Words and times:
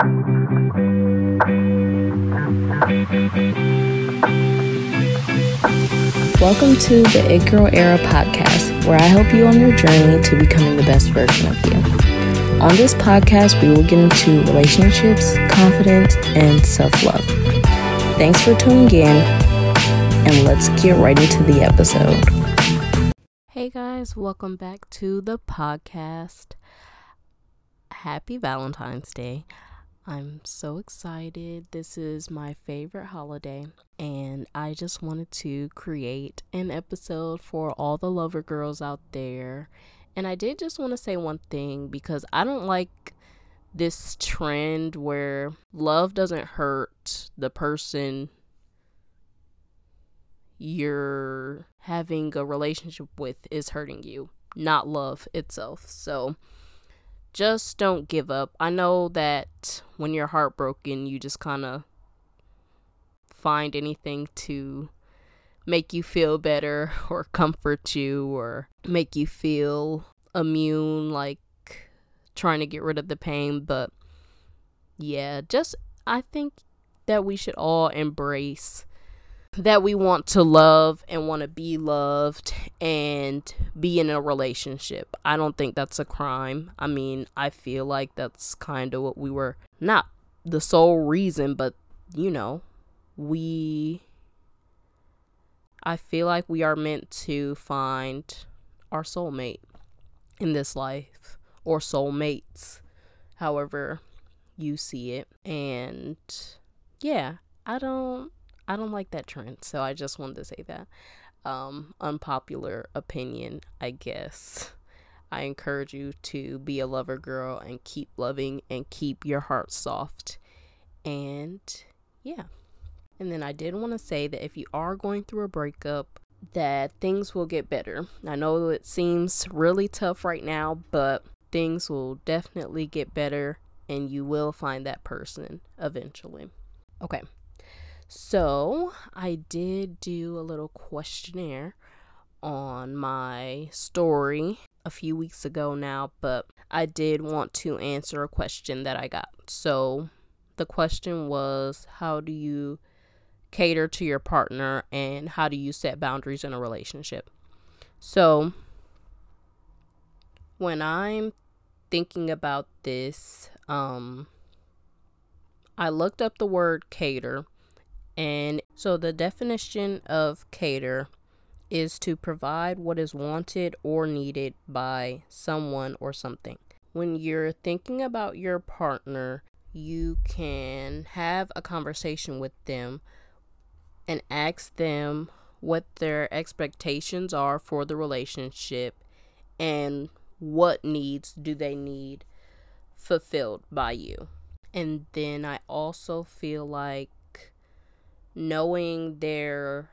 Welcome 0.00 0.16
to 6.76 7.02
the 7.02 7.26
It 7.28 7.50
Girl 7.50 7.68
Era 7.70 7.98
podcast, 7.98 8.86
where 8.86 8.98
I 8.98 9.02
help 9.02 9.30
you 9.34 9.46
on 9.46 9.60
your 9.60 9.76
journey 9.76 10.22
to 10.22 10.38
becoming 10.38 10.78
the 10.78 10.84
best 10.84 11.10
version 11.10 11.48
of 11.48 11.66
you. 11.66 11.74
On 12.62 12.74
this 12.76 12.94
podcast, 12.94 13.60
we 13.60 13.68
will 13.68 13.82
get 13.82 13.98
into 13.98 14.40
relationships, 14.50 15.36
confidence, 15.50 16.16
and 16.28 16.64
self 16.64 17.02
love. 17.04 17.22
Thanks 18.16 18.42
for 18.42 18.54
tuning 18.54 18.90
in, 18.90 19.06
and 19.06 20.44
let's 20.44 20.70
get 20.82 20.96
right 20.96 21.20
into 21.20 21.42
the 21.42 21.60
episode. 21.60 22.24
Hey 23.48 23.68
guys, 23.68 24.16
welcome 24.16 24.56
back 24.56 24.88
to 24.90 25.20
the 25.20 25.38
podcast. 25.38 26.52
Happy 27.90 28.38
Valentine's 28.38 29.12
Day. 29.12 29.44
I'm 30.06 30.40
so 30.44 30.78
excited. 30.78 31.66
This 31.70 31.98
is 31.98 32.30
my 32.30 32.54
favorite 32.54 33.06
holiday, 33.06 33.66
and 33.98 34.46
I 34.54 34.72
just 34.74 35.02
wanted 35.02 35.30
to 35.32 35.68
create 35.74 36.42
an 36.52 36.70
episode 36.70 37.42
for 37.42 37.72
all 37.72 37.98
the 37.98 38.10
lover 38.10 38.42
girls 38.42 38.80
out 38.80 39.00
there. 39.12 39.68
And 40.16 40.26
I 40.26 40.34
did 40.34 40.58
just 40.58 40.78
want 40.78 40.92
to 40.92 40.96
say 40.96 41.16
one 41.16 41.38
thing 41.50 41.88
because 41.88 42.24
I 42.32 42.44
don't 42.44 42.64
like 42.64 43.12
this 43.74 44.16
trend 44.18 44.96
where 44.96 45.52
love 45.72 46.14
doesn't 46.14 46.46
hurt 46.46 47.30
the 47.36 47.50
person 47.50 48.30
you're 50.58 51.66
having 51.80 52.36
a 52.36 52.44
relationship 52.44 53.08
with 53.18 53.46
is 53.50 53.70
hurting 53.70 54.02
you, 54.02 54.30
not 54.56 54.88
love 54.88 55.28
itself. 55.32 55.84
So, 55.88 56.36
just 57.32 57.78
don't 57.78 58.08
give 58.08 58.30
up. 58.30 58.54
I 58.58 58.70
know 58.70 59.08
that 59.08 59.82
when 59.96 60.14
you're 60.14 60.28
heartbroken, 60.28 61.06
you 61.06 61.18
just 61.18 61.40
kind 61.40 61.64
of 61.64 61.84
find 63.32 63.74
anything 63.74 64.28
to 64.34 64.90
make 65.66 65.92
you 65.92 66.02
feel 66.02 66.38
better 66.38 66.92
or 67.10 67.24
comfort 67.24 67.94
you 67.94 68.26
or 68.26 68.68
make 68.86 69.16
you 69.16 69.26
feel 69.26 70.06
immune, 70.34 71.10
like 71.10 71.38
trying 72.34 72.60
to 72.60 72.66
get 72.66 72.82
rid 72.82 72.98
of 72.98 73.08
the 73.08 73.16
pain. 73.16 73.60
But 73.60 73.90
yeah, 74.98 75.40
just 75.48 75.74
I 76.06 76.22
think 76.32 76.54
that 77.06 77.24
we 77.24 77.36
should 77.36 77.54
all 77.54 77.88
embrace 77.88 78.84
that 79.56 79.82
we 79.82 79.94
want 79.94 80.26
to 80.28 80.42
love 80.42 81.04
and 81.08 81.26
want 81.26 81.42
to 81.42 81.48
be 81.48 81.76
loved 81.76 82.54
and 82.80 83.52
be 83.78 83.98
in 83.98 84.08
a 84.08 84.20
relationship. 84.20 85.16
I 85.24 85.36
don't 85.36 85.56
think 85.56 85.74
that's 85.74 85.98
a 85.98 86.04
crime. 86.04 86.70
I 86.78 86.86
mean, 86.86 87.26
I 87.36 87.50
feel 87.50 87.84
like 87.84 88.14
that's 88.14 88.54
kind 88.54 88.94
of 88.94 89.02
what 89.02 89.18
we 89.18 89.30
were 89.30 89.56
not 89.80 90.06
the 90.44 90.60
sole 90.60 91.04
reason, 91.04 91.54
but 91.54 91.74
you 92.14 92.30
know, 92.30 92.62
we 93.16 94.02
I 95.82 95.96
feel 95.96 96.26
like 96.26 96.44
we 96.46 96.62
are 96.62 96.76
meant 96.76 97.10
to 97.10 97.54
find 97.54 98.24
our 98.92 99.02
soulmate 99.02 99.60
in 100.38 100.52
this 100.52 100.76
life 100.76 101.38
or 101.64 101.78
soulmates, 101.80 102.80
however 103.36 104.00
you 104.56 104.76
see 104.76 105.12
it. 105.12 105.28
And 105.44 106.18
yeah, 107.00 107.36
I 107.66 107.78
don't 107.78 108.30
I 108.70 108.76
don't 108.76 108.92
like 108.92 109.10
that 109.10 109.26
trend. 109.26 109.58
So 109.62 109.82
I 109.82 109.94
just 109.94 110.20
wanted 110.20 110.36
to 110.36 110.44
say 110.44 110.64
that. 110.68 110.86
Um, 111.44 111.92
unpopular 112.00 112.88
opinion, 112.94 113.62
I 113.80 113.90
guess. 113.90 114.70
I 115.32 115.42
encourage 115.42 115.92
you 115.92 116.12
to 116.22 116.60
be 116.60 116.78
a 116.78 116.86
lover 116.86 117.18
girl 117.18 117.58
and 117.58 117.82
keep 117.82 118.10
loving 118.16 118.62
and 118.70 118.88
keep 118.88 119.24
your 119.24 119.40
heart 119.40 119.72
soft. 119.72 120.38
And 121.04 121.60
yeah. 122.22 122.44
And 123.18 123.32
then 123.32 123.42
I 123.42 123.50
did 123.50 123.74
want 123.74 123.92
to 123.92 123.98
say 123.98 124.28
that 124.28 124.44
if 124.44 124.56
you 124.56 124.66
are 124.72 124.94
going 124.94 125.24
through 125.24 125.42
a 125.42 125.48
breakup, 125.48 126.20
that 126.52 126.92
things 127.00 127.34
will 127.34 127.46
get 127.46 127.68
better. 127.68 128.06
I 128.24 128.36
know 128.36 128.68
it 128.68 128.86
seems 128.86 129.46
really 129.50 129.88
tough 129.88 130.24
right 130.24 130.44
now, 130.44 130.78
but 130.92 131.24
things 131.50 131.90
will 131.90 132.16
definitely 132.24 132.86
get 132.86 133.14
better 133.14 133.58
and 133.88 134.08
you 134.08 134.24
will 134.24 134.52
find 134.52 134.86
that 134.86 135.02
person 135.02 135.60
eventually. 135.76 136.50
Okay. 137.02 137.22
So 138.12 138.92
I 139.14 139.36
did 139.36 140.00
do 140.00 140.36
a 140.36 140.42
little 140.42 140.66
questionnaire 140.66 141.76
on 142.42 142.96
my 142.96 143.68
story 143.70 144.58
a 144.84 144.90
few 144.90 145.14
weeks 145.14 145.44
ago 145.44 145.76
now, 145.76 146.10
but 146.20 146.46
I 146.72 146.86
did 146.86 147.22
want 147.22 147.54
to 147.54 147.78
answer 147.78 148.24
a 148.24 148.28
question 148.28 148.82
that 148.82 148.96
I 148.96 149.06
got. 149.06 149.28
So 149.46 150.08
the 150.56 150.66
question 150.66 151.28
was 151.28 151.86
How 151.98 152.18
do 152.18 152.32
you 152.32 152.80
cater 153.52 153.86
to 153.86 154.04
your 154.04 154.18
partner 154.18 154.82
and 154.90 155.28
how 155.28 155.46
do 155.46 155.56
you 155.56 155.72
set 155.72 156.00
boundaries 156.00 156.42
in 156.42 156.52
a 156.52 156.58
relationship? 156.58 157.30
So 158.00 158.54
when 160.58 160.82
I'm 160.82 161.32
thinking 161.92 162.28
about 162.28 162.66
this, 162.82 163.50
um, 163.68 164.26
I 165.78 165.90
looked 165.90 166.20
up 166.20 166.38
the 166.38 166.46
word 166.46 166.90
cater 166.90 167.46
and 168.20 168.60
so 168.74 168.98
the 168.98 169.14
definition 169.14 170.02
of 170.04 170.44
cater 170.50 171.08
is 171.70 171.98
to 172.00 172.16
provide 172.16 172.78
what 172.78 172.98
is 172.98 173.14
wanted 173.14 173.74
or 173.82 174.06
needed 174.06 174.52
by 174.68 175.22
someone 175.30 175.96
or 176.00 176.12
something. 176.12 176.58
When 176.92 177.16
you're 177.16 177.52
thinking 177.52 178.02
about 178.02 178.36
your 178.36 178.58
partner, 178.58 179.42
you 179.72 180.18
can 180.28 181.06
have 181.12 181.50
a 181.56 181.62
conversation 181.62 182.38
with 182.40 182.52
them 182.66 183.00
and 184.06 184.22
ask 184.30 184.76
them 184.76 185.30
what 185.60 185.86
their 185.96 186.32
expectations 186.34 187.32
are 187.32 187.58
for 187.58 187.86
the 187.86 187.96
relationship 187.96 189.02
and 189.58 190.10
what 190.38 190.84
needs 190.84 191.32
do 191.32 191.54
they 191.54 191.74
need 191.74 192.26
fulfilled 192.94 193.64
by 193.72 193.92
you. 193.92 194.28
And 194.74 195.06
then 195.12 195.46
I 195.46 195.60
also 195.66 196.22
feel 196.22 196.66
like 196.66 197.08
knowing 198.34 199.18
their 199.18 199.90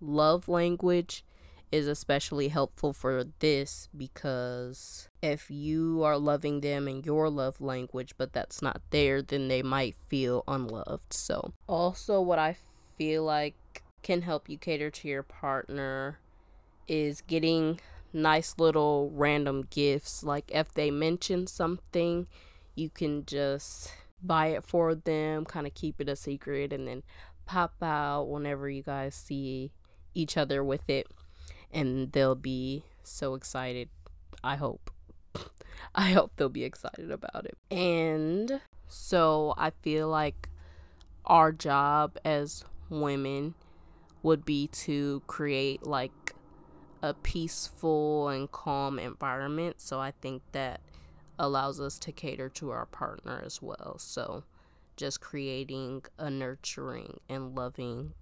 love 0.00 0.48
language 0.48 1.24
is 1.70 1.86
especially 1.86 2.48
helpful 2.48 2.92
for 2.92 3.24
this 3.40 3.88
because 3.94 5.08
if 5.20 5.50
you 5.50 6.02
are 6.02 6.16
loving 6.16 6.60
them 6.60 6.88
in 6.88 7.02
your 7.02 7.28
love 7.28 7.60
language 7.60 8.14
but 8.16 8.32
that's 8.32 8.62
not 8.62 8.80
there 8.90 9.20
then 9.20 9.48
they 9.48 9.62
might 9.62 9.94
feel 10.06 10.44
unloved. 10.48 11.12
So 11.12 11.52
also 11.66 12.20
what 12.20 12.38
i 12.38 12.56
feel 12.96 13.24
like 13.24 13.82
can 14.02 14.22
help 14.22 14.48
you 14.48 14.56
cater 14.56 14.90
to 14.90 15.08
your 15.08 15.22
partner 15.22 16.18
is 16.86 17.20
getting 17.20 17.78
nice 18.12 18.54
little 18.58 19.10
random 19.14 19.66
gifts. 19.70 20.22
Like 20.24 20.50
if 20.52 20.72
they 20.72 20.90
mention 20.90 21.46
something 21.46 22.26
you 22.74 22.90
can 22.90 23.24
just 23.26 23.92
buy 24.22 24.48
it 24.48 24.64
for 24.64 24.94
them 24.94 25.44
kind 25.44 25.66
of 25.66 25.74
keep 25.74 26.00
it 26.00 26.08
a 26.08 26.16
secret 26.16 26.72
and 26.72 26.88
then 26.88 27.02
pop 27.48 27.82
out 27.82 28.24
whenever 28.24 28.68
you 28.68 28.82
guys 28.82 29.14
see 29.14 29.72
each 30.14 30.36
other 30.36 30.62
with 30.62 30.90
it 30.90 31.06
and 31.72 32.12
they'll 32.12 32.34
be 32.34 32.84
so 33.02 33.34
excited. 33.34 33.88
I 34.44 34.56
hope. 34.56 34.90
I 35.94 36.10
hope 36.10 36.32
they'll 36.36 36.50
be 36.50 36.64
excited 36.64 37.10
about 37.10 37.46
it. 37.46 37.56
And 37.70 38.60
so 38.86 39.54
I 39.56 39.70
feel 39.82 40.08
like 40.08 40.50
our 41.24 41.50
job 41.50 42.18
as 42.22 42.64
women 42.90 43.54
would 44.22 44.44
be 44.44 44.66
to 44.66 45.22
create 45.26 45.86
like 45.86 46.34
a 47.02 47.14
peaceful 47.14 48.28
and 48.28 48.52
calm 48.52 48.98
environment. 48.98 49.80
So 49.80 50.00
I 50.00 50.12
think 50.20 50.42
that 50.52 50.82
allows 51.38 51.80
us 51.80 51.98
to 52.00 52.12
cater 52.12 52.50
to 52.50 52.70
our 52.70 52.84
partner 52.84 53.42
as 53.42 53.62
well. 53.62 53.96
So 53.98 54.44
just 54.98 55.20
creating 55.20 56.04
a 56.18 56.28
nurturing 56.28 57.20
and 57.28 57.56
loving 57.56 58.12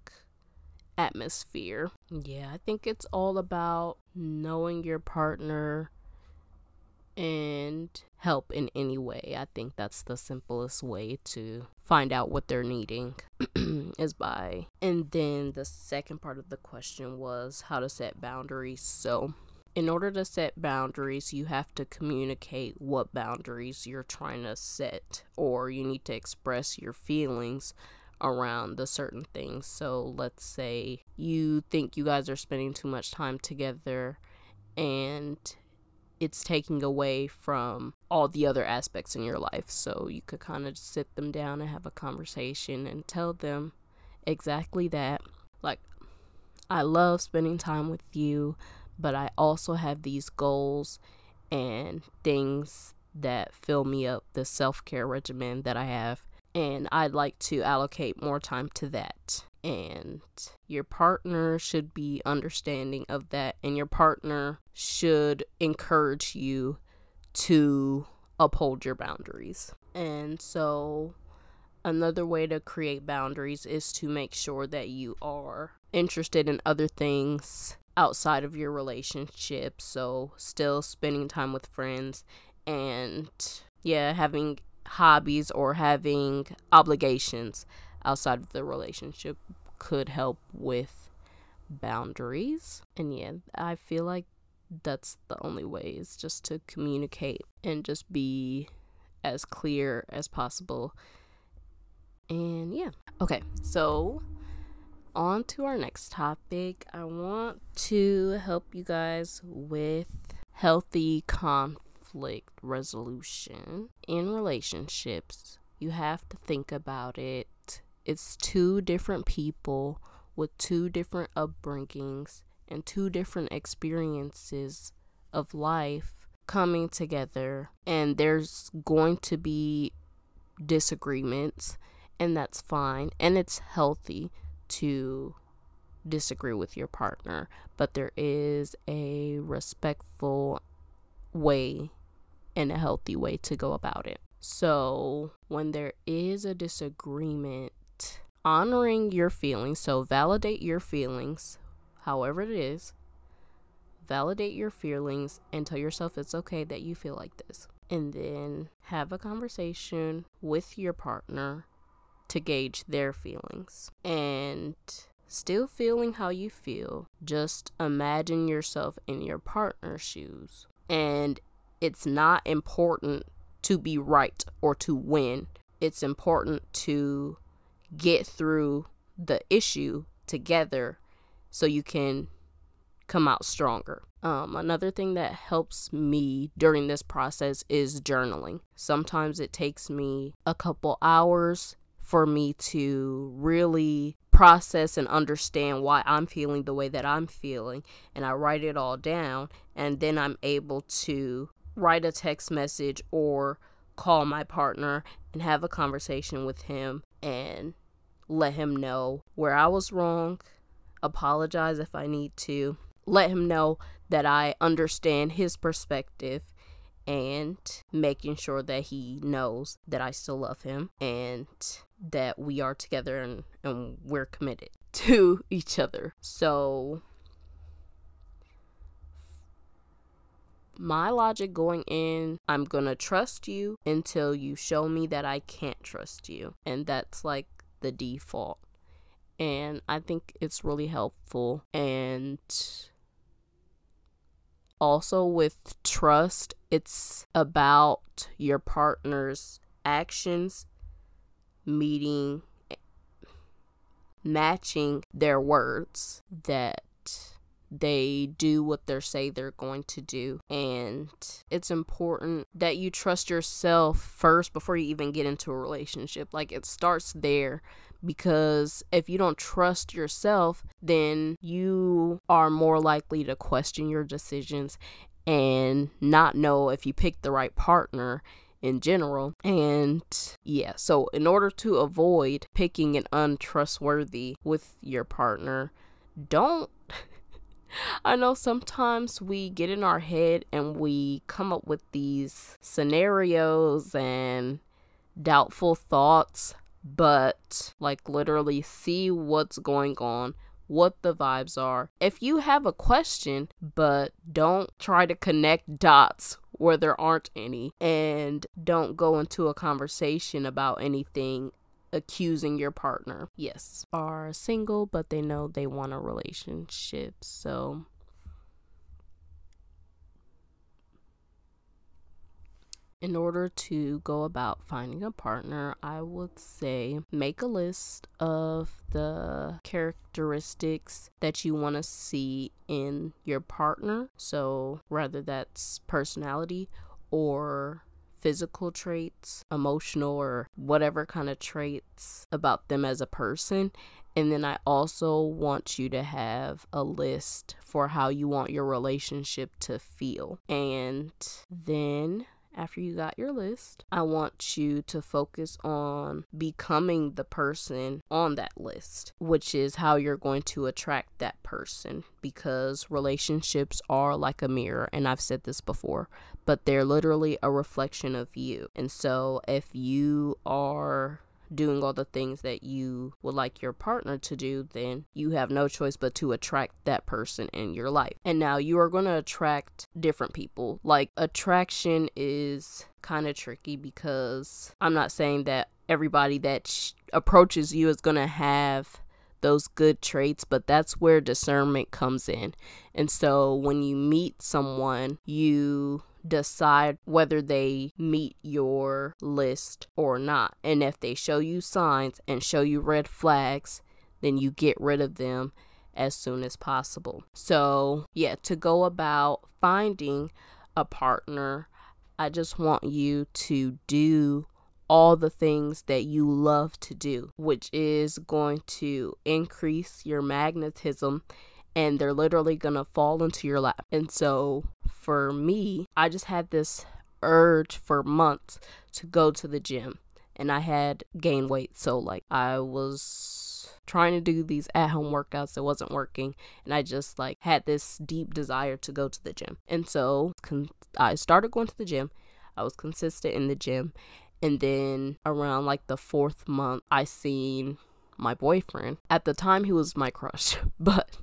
atmosphere. 0.97 1.91
Yeah, 2.09 2.51
I 2.53 2.57
think 2.65 2.87
it's 2.87 3.05
all 3.11 3.37
about 3.37 3.97
knowing 4.15 4.83
your 4.83 4.99
partner 4.99 5.91
and 7.17 7.89
help 8.17 8.51
in 8.51 8.69
any 8.75 8.97
way. 8.97 9.35
I 9.37 9.47
think 9.53 9.73
that's 9.75 10.03
the 10.03 10.15
simplest 10.15 10.83
way 10.83 11.17
to 11.25 11.65
find 11.83 12.13
out 12.13 12.29
what 12.29 12.47
they're 12.47 12.63
needing 12.63 13.15
is 13.99 14.13
by. 14.13 14.67
And 14.81 15.09
then 15.11 15.53
the 15.53 15.65
second 15.65 16.21
part 16.21 16.37
of 16.37 16.49
the 16.49 16.57
question 16.57 17.17
was 17.17 17.65
how 17.67 17.79
to 17.79 17.89
set 17.89 18.21
boundaries. 18.21 18.81
So, 18.81 19.33
in 19.77 19.89
order 19.89 20.09
to 20.09 20.25
set 20.25 20.59
boundaries, 20.59 21.33
you 21.33 21.45
have 21.45 21.71
to 21.75 21.85
communicate 21.85 22.81
what 22.81 23.13
boundaries 23.13 23.85
you're 23.85 24.01
trying 24.01 24.41
to 24.41 24.55
set, 24.55 25.23
or 25.35 25.69
you 25.69 25.83
need 25.83 26.03
to 26.03 26.15
express 26.15 26.79
your 26.79 26.93
feelings 26.93 27.75
around 28.19 28.77
the 28.77 28.87
certain 28.87 29.23
things. 29.35 29.67
So, 29.67 30.15
let's 30.17 30.43
say 30.43 31.03
you 31.15 31.61
think 31.69 31.95
you 31.95 32.03
guys 32.03 32.27
are 32.27 32.35
spending 32.35 32.73
too 32.73 32.87
much 32.87 33.11
time 33.11 33.37
together 33.37 34.17
and 34.75 35.37
it's 36.19 36.43
taking 36.43 36.81
away 36.81 37.27
from 37.27 37.93
all 38.09 38.27
the 38.27 38.47
other 38.47 38.65
aspects 38.65 39.15
in 39.15 39.21
your 39.21 39.37
life. 39.37 39.69
So 39.69 40.07
you 40.09 40.21
could 40.25 40.39
kind 40.39 40.67
of 40.67 40.75
sit 40.75 41.13
them 41.15 41.31
down 41.31 41.61
and 41.61 41.69
have 41.69 41.85
a 41.85 41.91
conversation 41.91 42.87
and 42.87 43.07
tell 43.07 43.31
them 43.31 43.73
exactly 44.25 44.87
that. 44.87 45.21
Like, 45.61 45.81
I 46.67 46.81
love 46.81 47.21
spending 47.21 47.59
time 47.59 47.89
with 47.89 48.15
you, 48.15 48.55
but 48.99 49.15
I 49.15 49.29
also 49.37 49.73
have 49.73 50.01
these 50.01 50.29
goals 50.29 50.99
and 51.51 52.01
things 52.23 52.93
that 53.13 53.53
fill 53.53 53.83
me 53.83 54.05
up, 54.07 54.23
the 54.33 54.45
self 54.45 54.83
care 54.85 55.07
regimen 55.07 55.63
that 55.63 55.77
I 55.77 55.85
have. 55.85 56.25
And 56.53 56.87
I'd 56.91 57.13
like 57.13 57.37
to 57.39 57.61
allocate 57.61 58.21
more 58.21 58.39
time 58.39 58.69
to 58.75 58.89
that. 58.89 59.45
And 59.63 60.21
your 60.67 60.83
partner 60.83 61.59
should 61.59 61.93
be 61.93 62.21
understanding 62.25 63.05
of 63.09 63.29
that, 63.29 63.57
and 63.63 63.75
your 63.75 63.85
partner 63.85 64.59
should 64.73 65.43
encourage 65.59 66.35
you 66.35 66.77
to 67.33 68.07
uphold 68.39 68.85
your 68.85 68.95
boundaries. 68.95 69.73
And 69.93 70.41
so, 70.41 71.15
another 71.83 72.25
way 72.25 72.47
to 72.47 72.59
create 72.59 73.05
boundaries 73.05 73.65
is 73.65 73.91
to 73.93 74.07
make 74.07 74.33
sure 74.33 74.67
that 74.67 74.89
you 74.89 75.15
are 75.21 75.71
interested 75.93 76.47
in 76.49 76.61
other 76.65 76.87
things 76.87 77.77
outside 77.95 78.43
of 78.43 78.55
your 78.55 78.71
relationship. 78.71 79.81
So, 79.81 80.31
still 80.37 80.81
spending 80.81 81.27
time 81.27 81.53
with 81.53 81.67
friends 81.67 82.23
and, 82.65 83.29
yeah, 83.81 84.13
having 84.13 84.59
hobbies 84.85 85.51
or 85.51 85.73
having 85.75 86.47
obligations 86.71 87.65
outside 88.05 88.39
of 88.39 88.53
the 88.53 88.63
relationship 88.63 89.37
could 89.79 90.09
help 90.09 90.39
with 90.53 91.09
boundaries. 91.69 92.81
And, 92.95 93.17
yeah, 93.17 93.31
I 93.55 93.75
feel 93.75 94.05
like 94.05 94.25
that's 94.83 95.17
the 95.27 95.37
only 95.41 95.63
way 95.63 95.95
is 95.97 96.15
just 96.17 96.43
to 96.45 96.61
communicate 96.67 97.41
and 97.63 97.83
just 97.85 98.11
be 98.11 98.67
as 99.23 99.45
clear 99.45 100.05
as 100.09 100.27
possible. 100.27 100.93
And 102.29 102.75
yeah. 102.75 102.89
Okay, 103.21 103.41
so 103.63 104.21
on 105.17 105.43
to 105.43 105.65
our 105.65 105.77
next 105.77 106.11
topic. 106.11 106.85
I 106.93 107.03
want 107.03 107.59
to 107.75 108.39
help 108.43 108.75
you 108.75 108.83
guys 108.83 109.41
with 109.43 110.07
healthy 110.51 111.23
conflict 111.25 112.51
resolution 112.61 113.89
in 114.07 114.29
relationships. 114.29 115.57
You 115.79 115.89
have 115.89 116.29
to 116.29 116.37
think 116.37 116.71
about 116.71 117.17
it. 117.17 117.81
It's 118.05 118.37
two 118.37 118.79
different 118.79 119.25
people 119.25 119.99
with 120.35 120.55
two 120.59 120.87
different 120.87 121.31
upbringings 121.35 122.43
and 122.67 122.85
two 122.85 123.09
different 123.09 123.51
experiences 123.51 124.93
of 125.33 125.53
life 125.53 126.27
coming 126.45 126.89
together, 126.89 127.71
and 127.85 128.17
there's 128.17 128.69
going 128.85 129.17
to 129.17 129.35
be 129.35 129.91
disagreements, 130.63 131.77
and 132.19 132.37
that's 132.37 132.61
fine, 132.61 133.09
and 133.19 133.37
it's 133.37 133.59
healthy 133.59 134.31
to 134.69 135.35
disagree 136.07 136.53
with 136.53 136.77
your 136.77 136.87
partner, 136.87 137.49
but 137.75 137.93
there 137.93 138.11
is 138.15 138.75
a 138.87 139.39
respectful 139.39 140.61
way 141.33 141.91
and 142.55 142.71
a 142.71 142.77
healthy 142.77 143.15
way 143.15 143.37
to 143.37 143.55
go 143.55 143.73
about 143.73 144.07
it. 144.07 144.19
So, 144.39 145.31
when 145.47 145.71
there 145.71 145.93
is 146.05 146.45
a 146.45 146.55
disagreement, 146.55 148.21
honoring 148.45 149.11
your 149.11 149.29
feelings, 149.29 149.79
so 149.79 150.03
validate 150.03 150.61
your 150.61 150.79
feelings, 150.79 151.57
however 152.01 152.41
it 152.41 152.51
is, 152.51 152.93
validate 154.07 154.53
your 154.53 154.69
feelings 154.69 155.41
and 155.51 155.67
tell 155.67 155.77
yourself 155.77 156.17
it's 156.17 156.35
okay 156.35 156.63
that 156.63 156.81
you 156.81 156.95
feel 156.95 157.15
like 157.15 157.35
this. 157.47 157.67
And 157.89 158.13
then 158.13 158.69
have 158.83 159.11
a 159.11 159.17
conversation 159.17 160.25
with 160.41 160.77
your 160.77 160.93
partner 160.93 161.65
to 162.29 162.39
gauge 162.39 162.83
their 162.87 163.13
feelings. 163.13 163.91
And 164.03 164.75
still 165.27 165.67
feeling 165.67 166.13
how 166.13 166.29
you 166.29 166.49
feel, 166.49 167.07
just 167.23 167.71
imagine 167.79 168.47
yourself 168.47 168.97
in 169.07 169.21
your 169.21 169.39
partner's 169.39 170.01
shoes. 170.01 170.67
And 170.89 171.39
it's 171.81 172.05
not 172.05 172.41
important 172.45 173.23
to 173.63 173.77
be 173.77 173.97
right 173.97 174.43
or 174.61 174.73
to 174.75 174.95
win, 174.95 175.47
it's 175.81 176.01
important 176.01 176.61
to 176.71 177.37
get 177.95 178.25
through 178.25 178.85
the 179.17 179.41
issue 179.49 180.05
together 180.25 180.99
so 181.49 181.65
you 181.65 181.83
can 181.83 182.27
come 183.07 183.27
out 183.27 183.45
stronger. 183.45 184.03
Um, 184.23 184.55
another 184.55 184.91
thing 184.91 185.13
that 185.13 185.33
helps 185.33 185.93
me 185.93 186.51
during 186.57 186.87
this 186.87 187.01
process 187.01 187.63
is 187.69 188.01
journaling. 188.01 188.59
Sometimes 188.75 189.39
it 189.39 189.53
takes 189.53 189.89
me 189.89 190.33
a 190.45 190.55
couple 190.55 190.97
hours 191.01 191.75
for 192.07 192.25
me 192.25 192.53
to 192.53 193.33
really 193.35 194.15
process 194.31 194.97
and 194.97 195.09
understand 195.09 195.83
why 195.83 196.01
I'm 196.05 196.25
feeling 196.25 196.63
the 196.63 196.73
way 196.73 196.87
that 196.87 197.05
I'm 197.05 197.27
feeling. 197.27 197.83
And 198.15 198.23
I 198.23 198.31
write 198.31 198.63
it 198.63 198.77
all 198.77 198.95
down, 198.95 199.49
and 199.75 199.99
then 199.99 200.17
I'm 200.17 200.37
able 200.41 200.81
to 200.81 201.49
write 201.75 202.05
a 202.05 202.13
text 202.13 202.49
message 202.49 203.01
or 203.11 203.59
call 203.97 204.25
my 204.25 204.45
partner 204.45 205.03
and 205.33 205.41
have 205.41 205.65
a 205.65 205.67
conversation 205.67 206.45
with 206.45 206.61
him 206.63 207.03
and 207.21 207.73
let 208.29 208.53
him 208.53 208.73
know 208.73 209.21
where 209.35 209.53
I 209.53 209.67
was 209.67 209.91
wrong, 209.91 210.39
apologize 211.03 211.77
if 211.77 211.93
I 211.93 212.07
need 212.07 212.37
to, 212.37 212.77
let 213.05 213.29
him 213.29 213.49
know 213.49 213.79
that 214.07 214.25
I 214.25 214.55
understand 214.61 215.33
his 215.33 215.57
perspective 215.57 216.43
and 217.05 217.57
making 217.91 218.35
sure 218.35 218.63
that 218.63 218.83
he 218.83 219.19
knows 219.21 219.77
that 219.87 219.99
I 219.99 220.11
still 220.11 220.37
love 220.37 220.61
him 220.61 220.89
and 221.01 221.47
that 221.99 222.37
we 222.37 222.61
are 222.61 222.75
together 222.75 223.21
and, 223.21 223.43
and 223.63 223.97
we're 224.03 224.25
committed 224.25 224.69
to 224.93 225.43
each 225.49 225.79
other. 225.79 226.13
So, 226.21 227.01
my 230.77 231.09
logic 231.09 231.53
going 231.53 231.83
in, 231.83 232.37
I'm 232.47 232.65
gonna 232.65 232.95
trust 232.95 233.47
you 233.47 233.77
until 233.85 234.35
you 234.35 234.55
show 234.55 234.87
me 234.87 235.07
that 235.07 235.25
I 235.25 235.39
can't 235.39 235.81
trust 235.83 236.29
you. 236.29 236.53
And 236.65 236.85
that's 236.85 237.25
like 237.25 237.47
the 237.81 237.91
default. 237.91 238.59
And 239.39 239.81
I 239.87 239.99
think 239.99 240.33
it's 240.41 240.63
really 240.63 240.87
helpful. 240.87 241.63
And 241.73 242.39
also 244.79 245.25
with 245.25 245.75
trust, 245.83 246.53
it's 246.69 247.25
about 247.33 248.29
your 248.37 248.59
partner's 248.59 249.59
actions 249.85 250.65
meeting 251.67 252.41
matching 254.23 255.03
their 255.13 255.39
words 255.39 256.21
that 256.43 256.81
they 257.69 258.29
do 258.37 258.63
what 258.63 258.85
they 258.87 258.99
say 258.99 259.29
they're 259.29 259.51
going 259.51 259.83
to 259.83 260.01
do. 260.01 260.39
And 260.49 261.09
it's 261.49 261.71
important 261.71 262.47
that 262.53 262.77
you 262.77 262.89
trust 262.89 263.29
yourself 263.29 263.99
first 263.99 264.53
before 264.53 264.77
you 264.77 264.87
even 264.87 265.11
get 265.11 265.25
into 265.25 265.51
a 265.51 265.57
relationship. 265.57 266.33
Like 266.33 266.51
it 266.51 266.65
starts 266.65 267.13
there 267.13 267.61
because 268.05 268.83
if 268.91 269.09
you 269.09 269.17
don't 269.17 269.37
trust 269.37 269.93
yourself, 269.93 270.63
then 270.81 271.35
you 271.41 272.19
are 272.29 272.49
more 272.49 272.79
likely 272.79 273.23
to 273.25 273.35
question 273.35 273.89
your 273.89 274.03
decisions 274.03 274.77
and 275.25 275.89
not 275.99 276.35
know 276.35 276.69
if 276.69 276.85
you 276.85 276.93
picked 276.93 277.21
the 277.21 277.31
right 277.31 277.53
partner 277.55 278.23
in 278.61 278.79
general. 278.79 279.33
And 279.43 280.03
yeah, 280.43 280.73
so 280.75 281.07
in 281.07 281.27
order 281.27 281.49
to 281.51 281.77
avoid 281.77 282.47
picking 282.53 282.95
an 282.95 283.05
untrustworthy 283.11 284.35
with 284.43 284.75
your 284.81 285.03
partner, 285.03 285.71
don't. 286.29 286.69
I 288.05 288.15
know 288.15 288.33
sometimes 288.33 289.21
we 289.21 289.49
get 289.49 289.69
in 289.69 289.83
our 289.83 289.99
head 289.99 290.45
and 290.51 290.77
we 290.77 291.21
come 291.27 291.51
up 291.51 291.67
with 291.67 291.83
these 291.91 292.57
scenarios 292.61 293.93
and 293.93 294.59
doubtful 295.21 295.75
thoughts, 295.75 296.55
but 296.83 297.73
like 297.79 298.07
literally 298.07 298.61
see 298.61 299.11
what's 299.11 299.57
going 299.57 299.97
on 299.97 300.33
what 300.67 301.01
the 301.01 301.15
vibes 301.15 301.57
are. 301.57 301.89
If 301.99 302.21
you 302.21 302.37
have 302.37 302.65
a 302.65 302.73
question, 302.73 303.49
but 303.61 304.11
don't 304.31 304.69
try 304.79 305.05
to 305.05 305.15
connect 305.15 305.79
dots 305.79 306.37
where 306.57 306.77
there 306.77 306.99
aren't 306.99 307.29
any, 307.35 307.71
and 307.79 308.45
don't 308.61 308.97
go 308.97 309.19
into 309.19 309.47
a 309.47 309.53
conversation 309.53 310.45
about 310.45 310.81
anything 310.81 311.51
accusing 311.93 312.57
your 312.57 312.71
partner. 312.71 313.29
Yes, 313.35 313.85
are 313.93 314.33
single, 314.33 314.85
but 314.85 315.09
they 315.09 315.21
know 315.21 315.47
they 315.47 315.67
want 315.67 315.93
a 315.93 315.99
relationship. 315.99 317.15
So 317.21 317.85
In 322.99 323.15
order 323.15 323.47
to 323.47 323.99
go 323.99 324.23
about 324.23 324.63
finding 324.63 325.03
a 325.03 325.11
partner, 325.11 325.75
I 325.83 326.01
would 326.01 326.39
say 326.39 326.99
make 327.11 327.43
a 327.43 327.45
list 327.45 328.07
of 328.19 328.81
the 328.89 329.59
characteristics 329.61 331.11
that 331.19 331.45
you 331.45 331.53
want 331.53 331.75
to 331.75 331.83
see 331.83 332.51
in 332.67 333.13
your 333.23 333.39
partner. 333.39 334.09
So, 334.17 334.81
whether 334.87 335.21
that's 335.21 335.79
personality 335.85 336.69
or 337.11 337.83
physical 338.17 338.71
traits, 338.71 339.45
emotional, 339.51 340.17
or 340.17 340.47
whatever 340.55 341.05
kind 341.05 341.29
of 341.29 341.37
traits 341.37 342.25
about 342.31 342.67
them 342.67 342.83
as 342.83 342.99
a 342.99 343.05
person. 343.05 343.71
And 344.15 344.31
then 344.31 344.43
I 344.43 344.57
also 344.65 345.21
want 345.21 345.77
you 345.77 345.89
to 345.89 346.01
have 346.01 346.65
a 346.73 346.83
list 346.83 347.55
for 347.61 347.89
how 347.89 348.09
you 348.09 348.27
want 348.27 348.49
your 348.49 348.65
relationship 348.65 349.51
to 349.59 349.77
feel. 349.77 350.39
And 350.49 351.11
then 351.51 352.25
after 352.57 352.81
you 352.81 352.95
got 352.95 353.17
your 353.17 353.31
list, 353.31 353.85
I 353.91 354.01
want 354.01 354.57
you 354.57 354.81
to 354.83 355.01
focus 355.01 355.57
on 355.63 356.25
becoming 356.35 357.13
the 357.13 357.23
person 357.23 358.01
on 358.09 358.35
that 358.35 358.51
list, 358.57 359.13
which 359.19 359.53
is 359.53 359.75
how 359.75 359.95
you're 359.95 360.17
going 360.17 360.41
to 360.43 360.65
attract 360.65 361.19
that 361.19 361.41
person 361.43 362.03
because 362.21 362.87
relationships 362.89 363.81
are 363.89 364.17
like 364.17 364.41
a 364.41 364.47
mirror. 364.47 364.89
And 364.91 365.07
I've 365.07 365.21
said 365.21 365.43
this 365.43 365.61
before, 365.61 366.09
but 366.45 366.65
they're 366.65 366.83
literally 366.83 367.37
a 367.43 367.51
reflection 367.51 368.15
of 368.15 368.35
you. 368.35 368.67
And 368.75 368.91
so 368.91 369.41
if 369.47 369.69
you 369.73 370.37
are 370.45 371.21
doing 371.53 371.83
all 371.83 371.93
the 371.93 372.05
things 372.05 372.41
that 372.41 372.63
you 372.63 373.13
would 373.21 373.35
like 373.35 373.61
your 373.61 373.73
partner 373.73 374.17
to 374.17 374.35
do, 374.35 374.67
then 374.73 375.05
you 375.13 375.31
have 375.31 375.49
no 375.49 375.67
choice 375.67 375.97
but 375.97 376.15
to 376.15 376.31
attract 376.31 376.75
that 376.85 377.05
person 377.05 377.47
in 377.53 377.73
your 377.73 377.89
life. 377.89 378.13
And 378.25 378.39
now 378.39 378.57
you 378.57 378.79
are 378.79 378.89
going 378.89 379.05
to 379.05 379.17
attract 379.17 379.87
different 379.99 380.33
people. 380.33 380.79
Like, 380.83 381.11
attraction 381.17 382.09
is 382.15 382.85
kind 383.01 383.27
of 383.27 383.35
tricky 383.35 383.75
because 383.75 384.73
I'm 384.81 384.93
not 384.93 385.11
saying 385.11 385.45
that 385.45 385.69
everybody 385.87 386.37
that 386.39 386.67
sh- 386.67 386.91
approaches 387.13 387.73
you 387.73 387.89
is 387.89 388.01
going 388.01 388.17
to 388.17 388.27
have 388.27 389.01
those 389.41 389.67
good 389.67 390.01
traits, 390.01 390.43
but 390.43 390.67
that's 390.67 390.99
where 390.99 391.21
discernment 391.21 391.91
comes 391.91 392.27
in. 392.27 392.53
And 392.93 393.09
so 393.09 393.53
when 393.53 393.83
you 393.83 393.95
meet 393.95 394.41
someone, 394.41 395.19
you 395.25 396.03
decide 396.27 396.97
whether 397.05 397.41
they 397.41 397.91
meet 397.97 398.35
your 398.41 399.15
list 399.21 399.87
or 399.95 400.19
not. 400.19 400.55
And 400.63 400.83
if 400.83 400.99
they 400.99 401.13
show 401.13 401.39
you 401.39 401.61
signs 401.61 402.19
and 402.27 402.43
show 402.43 402.61
you 402.61 402.79
red 402.79 403.07
flags, 403.07 403.81
then 404.21 404.37
you 404.37 404.51
get 404.51 404.79
rid 404.79 405.01
of 405.01 405.15
them 405.15 405.53
as 405.93 406.15
soon 406.15 406.43
as 406.43 406.55
possible. 406.55 407.23
So, 407.33 408.05
yeah, 408.13 408.35
to 408.43 408.55
go 408.55 408.83
about 408.83 409.41
finding 409.59 410.31
a 410.75 410.85
partner, 410.85 411.67
I 412.19 412.29
just 412.29 412.59
want 412.59 412.83
you 412.83 413.25
to 413.33 413.79
do 413.87 414.47
all 414.89 415.15
the 415.15 415.29
things 415.29 415.83
that 415.83 416.05
you 416.05 416.29
love 416.29 416.79
to 416.79 416.93
do, 416.93 417.31
which 417.35 417.69
is 417.73 418.17
going 418.19 418.61
to 418.65 419.15
increase 419.25 420.05
your 420.05 420.21
magnetism 420.21 421.23
and 421.77 421.99
they're 421.99 422.11
literally 422.11 422.55
gonna 422.55 422.83
fall 422.83 423.21
into 423.21 423.47
your 423.47 423.61
lap. 423.61 423.85
And 423.91 424.09
so 424.09 424.63
for 424.89 425.31
me, 425.31 425.85
I 425.95 426.09
just 426.09 426.25
had 426.25 426.49
this 426.49 426.87
urge 427.21 427.77
for 427.77 428.01
months 428.01 428.59
to 428.93 429.05
go 429.05 429.29
to 429.29 429.47
the 429.47 429.59
gym 429.59 429.99
and 430.35 430.51
I 430.51 430.59
had 430.59 431.03
gained 431.19 431.51
weight. 431.51 431.77
So, 431.77 431.99
like, 431.99 432.23
I 432.31 432.57
was 432.57 433.69
trying 433.85 434.13
to 434.13 434.21
do 434.21 434.43
these 434.43 434.67
at 434.73 434.89
home 434.89 435.13
workouts 435.13 435.53
that 435.53 435.63
wasn't 435.63 435.91
working 435.91 436.33
and 436.65 436.73
I 436.73 436.81
just 436.81 437.19
like 437.19 437.37
had 437.41 437.65
this 437.67 437.99
deep 437.99 438.33
desire 438.33 438.75
to 438.77 438.91
go 438.91 439.07
to 439.07 439.23
the 439.23 439.31
gym. 439.31 439.57
And 439.67 439.87
so 439.87 440.33
con- 440.41 440.69
I 440.97 441.13
started 441.13 441.51
going 441.51 441.67
to 441.67 441.77
the 441.77 441.85
gym. 441.85 442.09
I 442.57 442.63
was 442.63 442.75
consistent 442.75 443.35
in 443.35 443.49
the 443.49 443.55
gym 443.55 443.93
and 444.41 444.59
then 444.59 445.17
around 445.27 445.67
like 445.67 445.85
the 445.85 445.95
4th 445.95 446.47
month 446.47 446.81
I 446.89 447.03
seen 447.03 447.77
my 448.17 448.33
boyfriend. 448.33 448.97
At 449.09 449.25
the 449.25 449.33
time 449.33 449.63
he 449.63 449.71
was 449.71 449.95
my 449.95 450.09
crush, 450.09 450.57
but 450.79 451.17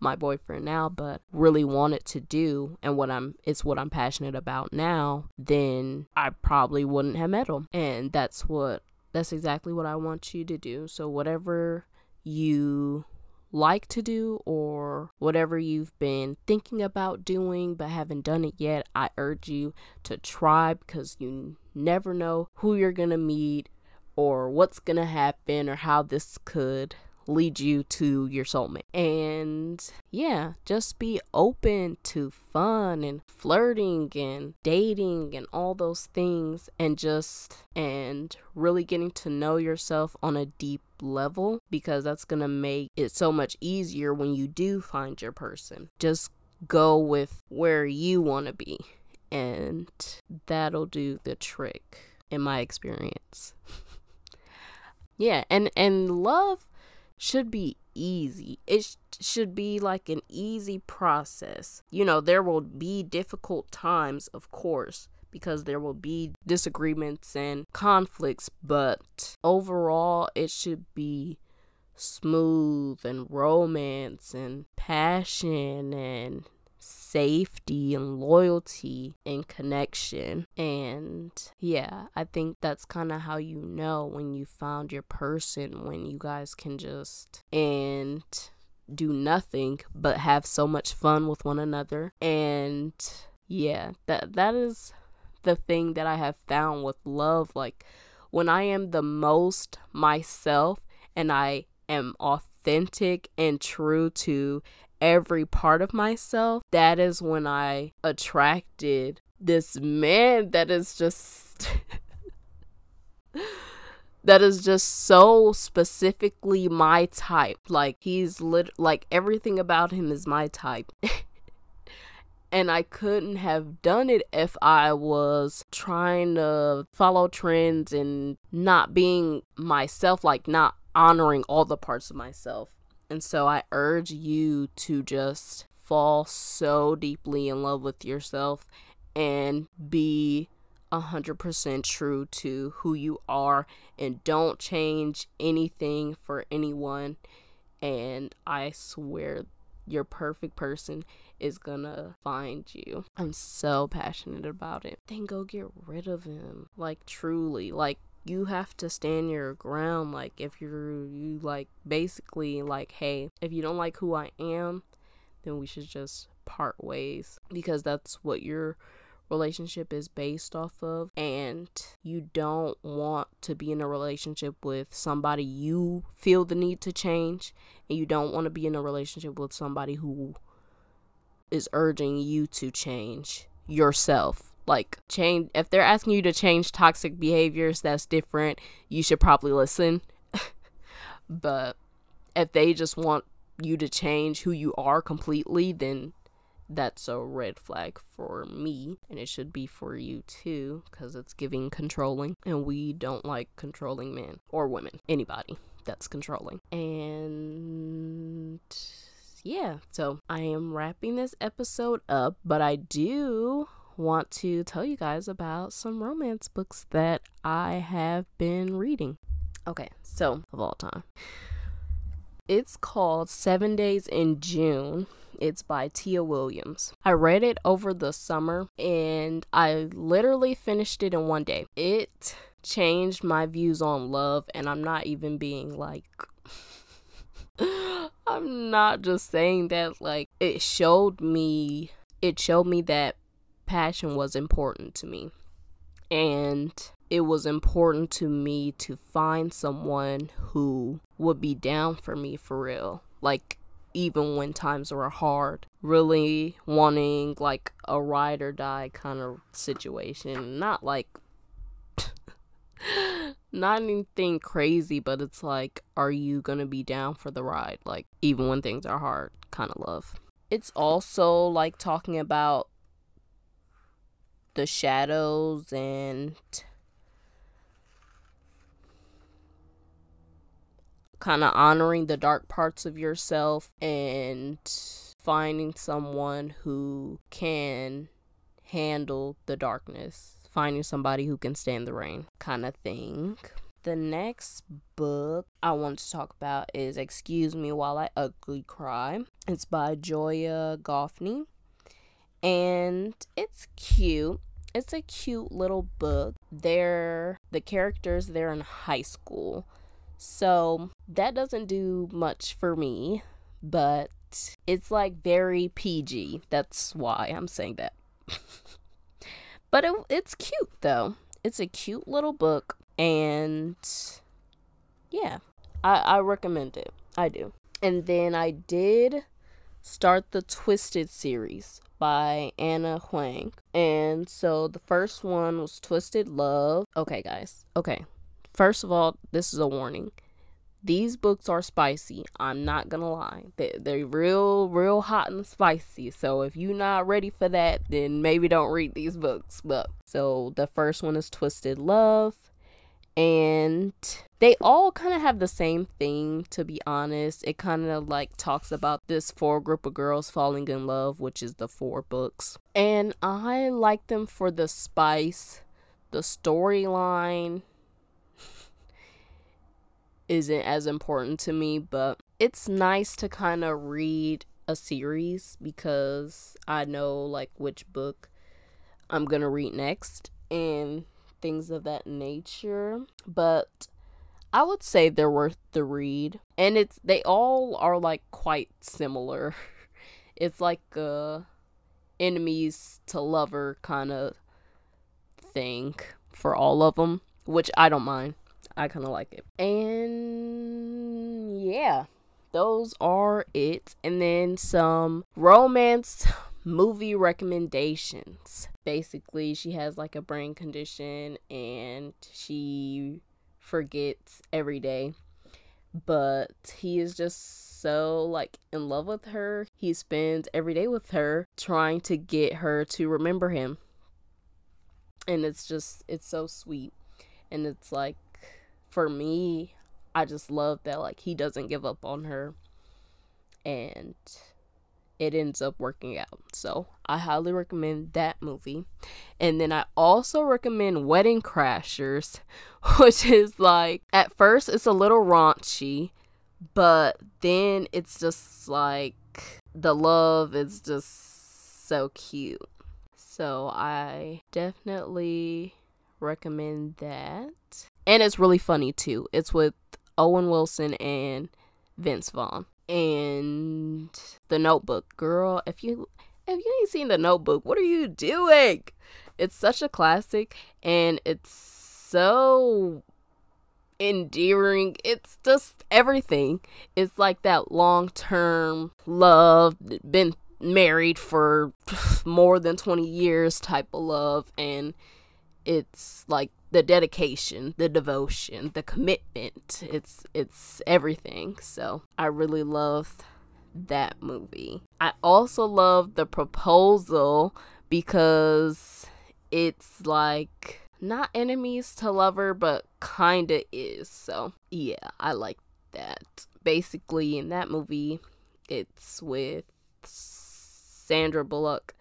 my 0.00 0.16
boyfriend 0.16 0.64
now, 0.64 0.88
but 0.88 1.20
really 1.32 1.64
wanted 1.64 2.04
to 2.06 2.20
do 2.20 2.78
and 2.82 2.96
what 2.96 3.10
I'm 3.10 3.34
it's 3.44 3.64
what 3.64 3.78
I'm 3.78 3.90
passionate 3.90 4.34
about 4.34 4.72
now, 4.72 5.28
then 5.38 6.06
I 6.16 6.30
probably 6.30 6.84
wouldn't 6.84 7.16
have 7.16 7.30
met 7.30 7.48
him. 7.48 7.68
And 7.72 8.12
that's 8.12 8.42
what 8.48 8.82
that's 9.12 9.32
exactly 9.32 9.72
what 9.72 9.86
I 9.86 9.96
want 9.96 10.34
you 10.34 10.44
to 10.44 10.58
do. 10.58 10.86
So 10.88 11.08
whatever 11.08 11.86
you 12.22 13.04
like 13.50 13.86
to 13.88 14.02
do 14.02 14.40
or 14.44 15.10
whatever 15.18 15.58
you've 15.58 15.98
been 15.98 16.36
thinking 16.46 16.82
about 16.82 17.24
doing 17.24 17.74
but 17.74 17.88
haven't 17.88 18.24
done 18.24 18.44
it 18.44 18.54
yet, 18.58 18.88
I 18.94 19.08
urge 19.16 19.48
you 19.48 19.72
to 20.04 20.18
try 20.18 20.74
because 20.74 21.16
you 21.18 21.56
never 21.74 22.12
know 22.12 22.48
who 22.56 22.74
you're 22.74 22.92
going 22.92 23.10
to 23.10 23.16
meet 23.16 23.68
or 24.16 24.50
what's 24.50 24.80
going 24.80 24.96
to 24.96 25.04
happen 25.04 25.68
or 25.68 25.76
how 25.76 26.02
this 26.02 26.38
could 26.44 26.96
lead 27.28 27.60
you 27.60 27.84
to 27.84 28.26
your 28.26 28.44
soulmate. 28.44 28.88
And 28.92 29.88
yeah, 30.10 30.54
just 30.64 30.98
be 30.98 31.20
open 31.32 31.98
to 32.04 32.30
fun 32.30 33.04
and 33.04 33.20
flirting 33.28 34.10
and 34.16 34.54
dating 34.62 35.36
and 35.36 35.46
all 35.52 35.74
those 35.74 36.06
things 36.06 36.70
and 36.78 36.98
just 36.98 37.64
and 37.76 38.34
really 38.54 38.82
getting 38.82 39.10
to 39.12 39.30
know 39.30 39.58
yourself 39.58 40.16
on 40.22 40.36
a 40.36 40.46
deep 40.46 40.80
level 41.00 41.60
because 41.70 42.02
that's 42.02 42.24
going 42.24 42.40
to 42.40 42.48
make 42.48 42.90
it 42.96 43.14
so 43.14 43.30
much 43.30 43.56
easier 43.60 44.12
when 44.12 44.34
you 44.34 44.48
do 44.48 44.80
find 44.80 45.20
your 45.20 45.32
person. 45.32 45.90
Just 45.98 46.32
go 46.66 46.98
with 46.98 47.42
where 47.48 47.86
you 47.86 48.20
want 48.20 48.46
to 48.46 48.52
be 48.52 48.78
and 49.30 49.90
that'll 50.46 50.86
do 50.86 51.20
the 51.24 51.36
trick 51.36 51.98
in 52.30 52.40
my 52.40 52.60
experience. 52.60 53.54
yeah, 55.18 55.44
and 55.50 55.70
and 55.76 56.10
love 56.22 56.68
should 57.18 57.50
be 57.50 57.76
easy. 57.94 58.58
It 58.66 58.84
sh- 58.84 58.96
should 59.20 59.54
be 59.54 59.78
like 59.78 60.08
an 60.08 60.20
easy 60.28 60.78
process. 60.78 61.82
You 61.90 62.04
know, 62.04 62.20
there 62.20 62.42
will 62.42 62.60
be 62.60 63.02
difficult 63.02 63.70
times, 63.70 64.28
of 64.28 64.50
course, 64.50 65.08
because 65.30 65.64
there 65.64 65.80
will 65.80 65.94
be 65.94 66.32
disagreements 66.46 67.36
and 67.36 67.66
conflicts, 67.72 68.48
but 68.62 69.36
overall, 69.44 70.28
it 70.34 70.50
should 70.50 70.84
be 70.94 71.38
smooth 71.96 73.04
and 73.04 73.26
romance 73.28 74.32
and 74.32 74.64
passion 74.76 75.92
and 75.92 76.44
safety 76.88 77.94
and 77.94 78.18
loyalty 78.18 79.14
and 79.26 79.46
connection. 79.46 80.46
And 80.56 81.32
yeah, 81.58 82.06
I 82.16 82.24
think 82.24 82.56
that's 82.60 82.84
kind 82.84 83.12
of 83.12 83.22
how 83.22 83.36
you 83.36 83.56
know 83.56 84.06
when 84.06 84.34
you 84.34 84.46
found 84.46 84.92
your 84.92 85.02
person, 85.02 85.84
when 85.84 86.06
you 86.06 86.16
guys 86.18 86.54
can 86.54 86.78
just 86.78 87.44
and 87.52 88.22
do 88.92 89.12
nothing 89.12 89.80
but 89.94 90.18
have 90.18 90.46
so 90.46 90.66
much 90.66 90.94
fun 90.94 91.28
with 91.28 91.44
one 91.44 91.58
another. 91.58 92.12
And 92.20 92.94
yeah, 93.46 93.92
that 94.06 94.34
that 94.34 94.54
is 94.54 94.92
the 95.42 95.56
thing 95.56 95.94
that 95.94 96.06
I 96.06 96.16
have 96.16 96.36
found 96.46 96.84
with 96.84 96.96
love 97.04 97.50
like 97.54 97.84
when 98.30 98.48
I 98.48 98.62
am 98.62 98.90
the 98.90 99.02
most 99.02 99.78
myself 99.92 100.80
and 101.16 101.32
I 101.32 101.66
am 101.88 102.14
authentic 102.20 103.30
and 103.38 103.60
true 103.60 104.10
to 104.10 104.62
every 105.00 105.46
part 105.46 105.82
of 105.82 105.92
myself, 105.92 106.62
that 106.70 106.98
is 106.98 107.22
when 107.22 107.46
I 107.46 107.92
attracted 108.02 109.20
this 109.40 109.78
man 109.78 110.50
that 110.50 110.70
is 110.70 110.94
just. 110.96 111.68
that 114.24 114.42
is 114.42 114.62
just 114.62 115.06
so 115.06 115.52
specifically 115.52 116.68
my 116.68 117.06
type. 117.06 117.58
Like 117.68 117.96
he's 118.00 118.40
lit 118.40 118.70
like 118.78 119.06
everything 119.10 119.58
about 119.58 119.92
him 119.92 120.10
is 120.12 120.26
my 120.26 120.48
type. 120.48 120.92
and 122.52 122.70
I 122.70 122.82
couldn't 122.82 123.36
have 123.36 123.82
done 123.82 124.10
it 124.10 124.22
if 124.32 124.56
I 124.62 124.92
was 124.92 125.64
trying 125.70 126.34
to 126.36 126.86
follow 126.92 127.28
trends 127.28 127.92
and 127.92 128.36
not 128.50 128.94
being 128.94 129.42
myself, 129.56 130.24
like 130.24 130.48
not 130.48 130.74
honoring 130.94 131.44
all 131.44 131.64
the 131.64 131.76
parts 131.76 132.10
of 132.10 132.16
myself. 132.16 132.70
And 133.10 133.22
so 133.22 133.46
I 133.46 133.62
urge 133.72 134.10
you 134.10 134.68
to 134.76 135.02
just 135.02 135.66
fall 135.72 136.24
so 136.24 136.94
deeply 136.94 137.48
in 137.48 137.62
love 137.62 137.82
with 137.82 138.04
yourself 138.04 138.66
and 139.16 139.66
be 139.88 140.48
100% 140.92 141.82
true 141.82 142.26
to 142.26 142.72
who 142.76 142.94
you 142.94 143.18
are 143.28 143.66
and 143.98 144.22
don't 144.24 144.58
change 144.58 145.28
anything 145.40 146.14
for 146.14 146.44
anyone. 146.50 147.16
And 147.80 148.34
I 148.46 148.70
swear 148.70 149.44
your 149.86 150.04
perfect 150.04 150.56
person 150.56 151.04
is 151.40 151.56
gonna 151.58 152.14
find 152.22 152.66
you. 152.72 153.04
I'm 153.16 153.32
so 153.32 153.88
passionate 153.88 154.44
about 154.44 154.84
it. 154.84 154.98
Then 155.06 155.24
go 155.24 155.44
get 155.44 155.66
rid 155.86 156.06
of 156.06 156.24
him. 156.24 156.68
Like, 156.76 157.06
truly. 157.06 157.72
Like, 157.72 157.98
you 158.28 158.46
have 158.46 158.76
to 158.76 158.88
stand 158.90 159.30
your 159.30 159.54
ground 159.54 160.12
like 160.12 160.32
if 160.36 160.60
you're 160.60 161.06
you 161.06 161.38
like 161.42 161.68
basically 161.86 162.62
like 162.62 162.92
hey 162.92 163.30
if 163.40 163.52
you 163.52 163.62
don't 163.62 163.76
like 163.76 163.96
who 163.98 164.14
i 164.14 164.30
am 164.38 164.82
then 165.44 165.58
we 165.58 165.66
should 165.66 165.88
just 165.88 166.28
part 166.44 166.82
ways 166.82 167.38
because 167.52 167.82
that's 167.82 168.22
what 168.22 168.42
you're 168.42 168.76
relationship 169.30 169.92
is 169.92 170.08
based 170.08 170.56
off 170.56 170.82
of 170.82 171.10
and 171.16 171.68
you 172.02 172.28
don't 172.32 172.78
want 172.82 173.28
to 173.42 173.54
be 173.54 173.70
in 173.70 173.80
a 173.80 173.86
relationship 173.86 174.54
with 174.64 174.88
somebody 174.94 175.44
you 175.44 176.04
feel 176.14 176.44
the 176.44 176.54
need 176.54 176.80
to 176.80 176.92
change 176.92 177.54
and 177.88 177.98
you 177.98 178.06
don't 178.06 178.32
want 178.32 178.44
to 178.44 178.50
be 178.50 178.66
in 178.66 178.74
a 178.74 178.80
relationship 178.80 179.38
with 179.38 179.52
somebody 179.52 179.94
who 179.94 180.34
is 181.50 181.68
urging 181.72 182.18
you 182.18 182.46
to 182.46 182.70
change 182.70 183.46
yourself 183.66 184.54
like 184.68 184.98
change 185.08 185.50
if 185.54 185.70
they're 185.70 185.82
asking 185.82 186.12
you 186.12 186.22
to 186.22 186.32
change 186.32 186.70
toxic 186.70 187.18
behaviors 187.18 187.80
that's 187.80 188.06
different 188.06 188.60
you 188.88 189.02
should 189.02 189.20
probably 189.20 189.52
listen. 189.52 190.02
But 191.30 191.76
if 192.34 192.52
they 192.52 192.72
just 192.72 192.96
want 192.96 193.24
you 193.60 193.76
to 193.76 193.88
change 193.88 194.42
who 194.42 194.50
you 194.50 194.72
are 194.78 195.02
completely 195.02 195.72
then 195.72 196.14
that's 196.70 197.08
a 197.08 197.18
red 197.18 197.58
flag 197.58 197.98
for 198.14 198.44
me. 198.44 198.98
And 199.08 199.18
it 199.18 199.28
should 199.28 199.52
be 199.52 199.66
for 199.66 199.96
you 199.96 200.22
too 200.26 200.84
because 200.90 201.16
it's 201.16 201.32
giving 201.32 201.70
controlling. 201.70 202.36
And 202.44 202.64
we 202.64 202.92
don't 202.92 203.24
like 203.24 203.48
controlling 203.56 204.14
men 204.14 204.40
or 204.50 204.68
women 204.68 205.00
anybody 205.08 205.58
that's 205.84 206.08
controlling. 206.08 206.60
And 206.70 208.60
yeah 209.44 209.76
so 209.92 210.18
i 210.28 210.40
am 210.40 210.74
wrapping 210.74 211.14
this 211.14 211.34
episode 211.40 212.00
up 212.08 212.36
but 212.44 212.60
i 212.60 212.74
do 212.74 213.68
want 213.98 214.30
to 214.30 214.64
tell 214.64 214.84
you 214.84 214.96
guys 214.96 215.28
about 215.28 215.72
some 215.72 216.02
romance 216.02 216.48
books 216.48 216.86
that 216.90 217.20
i 217.44 217.74
have 217.74 218.24
been 218.38 218.76
reading 218.76 219.16
okay 219.66 219.88
so 220.02 220.42
of 220.52 220.60
all 220.60 220.74
time 220.78 221.02
it's 222.46 222.76
called 222.76 223.28
seven 223.28 223.76
days 223.76 224.06
in 224.06 224.40
june 224.40 225.06
it's 225.40 225.62
by 225.62 225.86
Tia 225.86 226.24
Williams. 226.24 226.92
I 227.04 227.12
read 227.12 227.44
it 227.44 227.58
over 227.64 227.94
the 227.94 228.12
summer 228.12 228.66
and 228.76 229.46
I 229.52 229.88
literally 229.94 230.52
finished 230.54 231.00
it 231.04 231.14
in 231.14 231.28
one 231.28 231.44
day. 231.44 231.66
It 231.76 232.34
changed 232.62 233.22
my 233.22 233.46
views 233.46 233.80
on 233.80 234.10
love, 234.10 234.44
and 234.54 234.68
I'm 234.68 234.82
not 234.82 235.06
even 235.06 235.38
being 235.38 235.76
like. 235.76 236.04
I'm 238.26 238.70
not 238.70 239.02
just 239.02 239.30
saying 239.30 239.68
that 239.68 240.00
like 240.00 240.28
it 240.38 240.60
showed 240.60 241.20
me 241.20 241.90
it 242.20 242.38
showed 242.38 242.66
me 242.66 242.82
that 242.82 243.16
passion 243.68 244.16
was 244.16 244.34
important 244.34 244.94
to 244.96 245.06
me. 245.06 245.30
And 246.10 246.72
it 247.10 247.20
was 247.20 247.46
important 247.46 248.10
to 248.12 248.28
me 248.28 248.72
to 248.72 248.96
find 248.96 249.52
someone 249.52 250.30
who 250.38 251.00
would 251.18 251.40
be 251.40 251.54
down 251.54 251.96
for 251.96 252.16
me 252.16 252.36
for 252.36 252.60
real. 252.60 253.02
Like 253.20 253.58
even 253.94 254.36
when 254.36 254.52
times 254.52 254.92
were 254.92 255.10
hard. 255.10 255.66
Really 255.82 256.56
wanting 256.66 257.36
like 257.38 257.72
a 257.86 258.00
ride 258.00 258.42
or 258.42 258.52
die 258.52 258.90
kind 258.92 259.20
of 259.20 259.40
situation. 259.52 260.58
Not 260.58 260.82
like 260.82 261.08
not 263.52 263.82
anything 263.82 264.40
crazy, 264.40 265.00
but 265.00 265.20
it's 265.20 265.42
like, 265.42 265.82
are 265.96 266.10
you 266.10 266.40
gonna 266.40 266.66
be 266.66 266.82
down 266.82 267.14
for 267.14 267.30
the 267.30 267.42
ride? 267.42 267.78
Like, 267.84 268.06
even 268.22 268.48
when 268.48 268.62
things 268.62 268.86
are 268.86 268.98
hard, 268.98 269.32
kind 269.50 269.70
of 269.70 269.82
love. 269.86 270.14
It's 270.50 270.70
also 270.74 271.46
like 271.46 271.76
talking 271.76 272.18
about 272.18 272.68
the 274.54 274.66
shadows 274.66 275.72
and 275.72 276.36
kind 281.20 281.42
of 281.42 281.52
honoring 281.54 282.06
the 282.06 282.16
dark 282.16 282.48
parts 282.48 282.86
of 282.86 282.98
yourself 282.98 283.74
and 283.80 284.58
finding 285.18 285.74
someone 285.74 286.54
who 286.62 287.18
can 287.30 288.08
handle 288.64 289.36
the 289.46 289.56
darkness, 289.56 290.38
finding 290.50 290.82
somebody 290.82 291.26
who 291.26 291.36
can 291.36 291.54
stand 291.54 291.86
the 291.86 291.92
rain, 291.92 292.26
kind 292.38 292.64
of 292.64 292.74
thing. 292.76 293.36
The 293.82 293.96
next 293.96 294.64
book 294.96 295.46
I 295.62 295.72
want 295.72 296.00
to 296.00 296.10
talk 296.10 296.34
about 296.36 296.70
is 296.74 296.96
Excuse 296.96 297.54
Me 297.54 297.72
While 297.72 297.98
I 297.98 298.10
Ugly 298.16 298.64
Cry. 298.66 299.20
It's 299.46 299.64
by 299.64 299.94
Joya 299.94 300.78
Goffney. 300.80 301.44
And 302.42 303.14
it's 303.36 303.66
cute. 303.76 304.40
It's 304.74 304.92
a 304.92 305.02
cute 305.02 305.50
little 305.50 305.88
book. 305.98 306.34
They're 306.52 307.38
the 307.50 307.60
characters 307.60 308.28
they're 308.28 308.52
in 308.52 308.60
high 308.60 309.02
school 309.02 309.66
so 310.18 310.90
that 311.08 311.34
doesn't 311.34 311.66
do 311.66 312.08
much 312.12 312.54
for 312.54 312.74
me, 312.74 313.22
but 313.62 314.10
it's 314.66 314.90
like 314.90 315.22
very 315.22 315.70
PG. 315.72 316.42
That's 316.50 316.94
why 316.94 317.32
I'm 317.34 317.46
saying 317.46 317.76
that. 317.76 317.92
but 319.70 319.84
it, 319.84 319.94
it's 320.08 320.34
cute 320.34 320.70
though. 320.80 321.14
It's 321.44 321.60
a 321.60 321.66
cute 321.66 322.08
little 322.08 322.32
book, 322.32 322.76
and 322.98 323.76
yeah, 325.12 325.38
I, 325.84 325.98
I 325.98 326.18
recommend 326.18 326.76
it. 326.76 326.92
I 327.16 327.28
do. 327.28 327.52
And 327.80 328.06
then 328.06 328.34
I 328.34 328.50
did 328.50 329.22
start 329.82 330.32
the 330.32 330.42
Twisted 330.42 331.10
series 331.10 331.80
by 331.98 332.52
Ana 332.58 332.98
Huang. 332.98 333.52
And 333.74 334.28
so 334.28 334.68
the 334.68 334.80
first 334.80 335.24
one 335.24 335.60
was 335.60 335.80
Twisted 335.80 336.28
Love. 336.28 336.84
Okay, 336.96 337.22
guys. 337.22 337.64
Okay, 337.76 338.04
First 338.58 338.82
of 338.82 338.90
all, 338.90 339.16
this 339.30 339.52
is 339.54 339.60
a 339.60 339.68
warning. 339.68 340.10
These 340.82 341.16
books 341.16 341.48
are 341.48 341.62
spicy. 341.62 342.24
I'm 342.40 342.64
not 342.64 342.88
gonna 342.88 343.08
lie. 343.08 343.44
They, 343.54 343.72
they're 343.78 344.04
real, 344.04 344.68
real 344.68 345.02
hot 345.02 345.30
and 345.30 345.46
spicy. 345.46 346.10
So 346.10 346.42
if 346.42 346.56
you're 346.56 346.74
not 346.74 347.06
ready 347.06 347.30
for 347.30 347.48
that, 347.48 347.82
then 347.88 348.20
maybe 348.20 348.48
don't 348.48 348.72
read 348.72 348.94
these 348.94 349.16
books. 349.16 349.60
But 349.64 349.90
so 350.06 350.52
the 350.56 350.66
first 350.66 351.04
one 351.04 351.14
is 351.14 351.30
Twisted 351.30 351.78
Love. 351.78 352.34
And 353.18 353.94
they 354.38 354.54
all 354.60 354.92
kind 354.92 355.12
of 355.12 355.20
have 355.20 355.40
the 355.40 355.48
same 355.48 355.86
thing, 355.86 356.46
to 356.50 356.64
be 356.64 356.80
honest. 356.86 357.42
It 357.44 357.58
kind 357.58 357.86
of 357.86 358.06
like 358.06 358.36
talks 358.36 358.70
about 358.70 359.00
this 359.08 359.32
four 359.32 359.60
group 359.60 359.84
of 359.84 359.94
girls 359.94 360.30
falling 360.30 360.68
in 360.68 360.86
love, 360.86 361.18
which 361.18 361.42
is 361.42 361.54
the 361.54 361.66
four 361.66 362.02
books. 362.02 362.58
And 362.76 363.16
I 363.20 363.70
like 363.70 364.06
them 364.06 364.24
for 364.24 364.52
the 364.52 364.68
spice, 364.68 365.62
the 366.12 366.20
storyline, 366.20 367.62
isn't 370.28 370.62
as 370.62 370.86
important 370.86 371.40
to 371.40 371.52
me, 371.52 371.80
but 371.80 372.20
it's 372.38 372.68
nice 372.68 373.16
to 373.16 373.28
kind 373.28 373.64
of 373.64 373.82
read 373.82 374.46
a 374.68 374.76
series 374.76 375.56
because 375.60 376.56
I 376.68 376.84
know 376.84 377.20
like 377.20 377.50
which 377.56 377.92
book 377.92 378.28
I'm 379.10 379.26
to 379.26 379.48
read 379.48 379.72
next 379.72 380.30
and 380.52 381.04
things 381.40 381.70
of 381.70 381.84
that 381.84 382.06
nature. 382.06 383.00
But 383.26 383.88
I 384.52 384.62
would 384.62 384.82
say 384.82 385.08
they're 385.08 385.30
worth 385.30 385.58
the 385.72 385.84
read. 385.84 386.40
And 386.56 386.76
it's 386.76 386.98
they 387.04 387.22
all 387.22 387.76
are 387.76 387.98
like 387.98 388.22
quite 388.30 388.70
similar. 388.80 389.54
it's 390.36 390.60
like 390.60 390.80
a 390.96 391.46
enemies 392.20 393.00
to 393.06 393.20
lover 393.20 393.78
kind 393.82 394.10
of 394.10 394.34
thing 395.40 395.94
for 396.30 396.54
all 396.54 396.82
of 396.82 396.96
them, 396.96 397.20
which 397.44 397.70
I 397.76 397.88
don't 397.88 398.02
mind. 398.02 398.34
I 398.76 398.88
kind 398.88 399.04
of 399.04 399.10
like 399.10 399.32
it. 399.32 399.44
And 399.58 401.60
yeah, 401.60 402.04
those 402.52 402.94
are 403.00 403.44
it. 403.52 403.96
And 404.04 404.22
then 404.22 404.56
some 404.56 405.24
romance 405.34 406.26
movie 406.64 407.14
recommendations. 407.14 408.68
Basically, 408.84 409.54
she 409.54 409.72
has 409.72 409.98
like 409.98 410.14
a 410.14 410.22
brain 410.22 410.54
condition 410.54 411.38
and 411.50 412.12
she 412.32 413.20
forgets 413.58 414.42
every 414.52 414.80
day. 414.80 415.14
But 416.06 416.74
he 416.76 416.98
is 417.00 417.16
just 417.16 417.80
so 417.80 418.24
like 418.24 418.58
in 418.72 418.88
love 418.88 419.06
with 419.06 419.26
her. 419.26 419.66
He 419.76 419.92
spends 419.92 420.48
every 420.52 420.74
day 420.74 420.86
with 420.86 421.10
her 421.12 421.46
trying 421.56 422.00
to 422.02 422.16
get 422.16 422.54
her 422.54 422.84
to 422.86 423.08
remember 423.08 423.50
him. 423.50 423.78
And 425.26 425.44
it's 425.44 425.66
just 425.66 426.04
it's 426.08 426.26
so 426.26 426.46
sweet. 426.46 426.92
And 427.50 427.66
it's 427.66 427.92
like 427.92 428.16
for 428.90 429.08
me, 429.08 429.74
I 430.14 430.24
just 430.24 430.50
love 430.50 430.80
that 430.84 431.00
like 431.00 431.20
he 431.20 431.34
doesn't 431.34 431.68
give 431.68 431.84
up 431.84 432.04
on 432.04 432.24
her 432.24 432.54
and 433.64 434.14
it 435.18 435.34
ends 435.34 435.60
up 435.60 435.74
working 435.78 436.18
out. 436.18 436.40
So 436.52 436.86
I 437.06 437.18
highly 437.18 437.52
recommend 437.52 438.12
that 438.12 438.36
movie. 438.40 438.84
And 439.40 439.60
then 439.60 439.72
I 439.72 439.84
also 439.96 440.42
recommend 440.42 441.06
Wedding 441.06 441.42
Crashers, 441.42 442.40
which 442.98 443.26
is 443.26 443.58
like 443.58 444.02
at 444.12 444.32
first 444.36 444.68
it's 444.68 444.86
a 444.86 444.92
little 444.92 445.24
raunchy, 445.24 446.10
but 446.74 447.18
then 447.40 447.88
it's 447.92 448.18
just 448.18 448.68
like 448.68 449.14
the 449.74 449.94
love 449.94 450.54
is 450.54 450.80
just 450.80 451.86
so 451.88 452.10
cute. 452.10 452.68
So 453.16 453.70
I 453.72 454.42
definitely 454.52 455.74
recommend 456.20 456.96
that 456.98 457.52
and 458.08 458.22
it's 458.22 458.38
really 458.38 458.58
funny 458.58 458.92
too. 458.92 459.28
It's 459.32 459.52
with 459.52 459.74
Owen 460.16 460.48
Wilson 460.48 460.94
and 460.94 461.50
Vince 461.98 462.30
Vaughn. 462.30 462.64
And 462.88 464.10
The 464.48 464.58
Notebook, 464.58 465.16
girl, 465.16 465.62
if 465.66 465.84
you 465.84 466.08
if 466.46 466.58
you 466.64 466.74
ain't 466.80 466.88
seen 466.88 467.08
The 467.08 467.18
Notebook, 467.18 467.64
what 467.64 467.78
are 467.78 467.82
you 467.82 468.08
doing? 468.08 468.84
It's 469.36 469.54
such 469.54 469.82
a 469.82 469.88
classic 469.88 470.56
and 470.82 471.20
it's 471.24 471.50
so 471.50 473.02
endearing. 474.00 474.96
It's 475.04 475.38
just 475.44 475.84
everything. 475.90 476.60
It's 476.96 477.18
like 477.18 477.42
that 477.42 477.70
long 477.70 478.08
term 478.10 478.92
love, 479.06 479.76
been 480.08 480.34
married 480.60 481.18
for 481.18 481.72
more 482.24 482.58
than 482.58 482.76
20 482.76 483.06
years 483.06 483.60
type 483.60 483.88
of 483.92 484.02
love. 484.02 484.52
And 484.56 484.94
it's 485.64 486.24
like 486.28 486.50
the 486.70 486.82
dedication, 486.82 487.74
the 487.76 487.88
devotion, 487.88 488.70
the 488.74 488.82
commitment. 488.82 489.82
It's 489.90 490.24
it's 490.34 490.82
everything. 490.86 491.56
So 491.60 492.02
I 492.16 492.26
really 492.26 492.62
love 492.62 493.16
that 493.74 494.22
movie. 494.22 494.82
I 495.00 495.12
also 495.22 495.64
love 495.64 496.14
the 496.14 496.26
proposal 496.26 497.54
because 497.88 499.06
it's 499.50 500.04
like 500.06 500.80
not 501.00 501.30
enemies 501.34 501.94
to 501.96 502.10
lover, 502.10 502.54
but 502.54 502.84
kinda 503.00 503.62
is. 503.72 504.08
So 504.08 504.52
yeah, 504.70 505.10
I 505.20 505.32
like 505.32 505.58
that. 505.92 506.46
Basically, 506.62 507.38
in 507.38 507.48
that 507.48 507.70
movie, 507.70 508.20
it's 508.68 509.22
with 509.22 509.64
Sandra 510.02 511.44
Bullock 511.44 511.94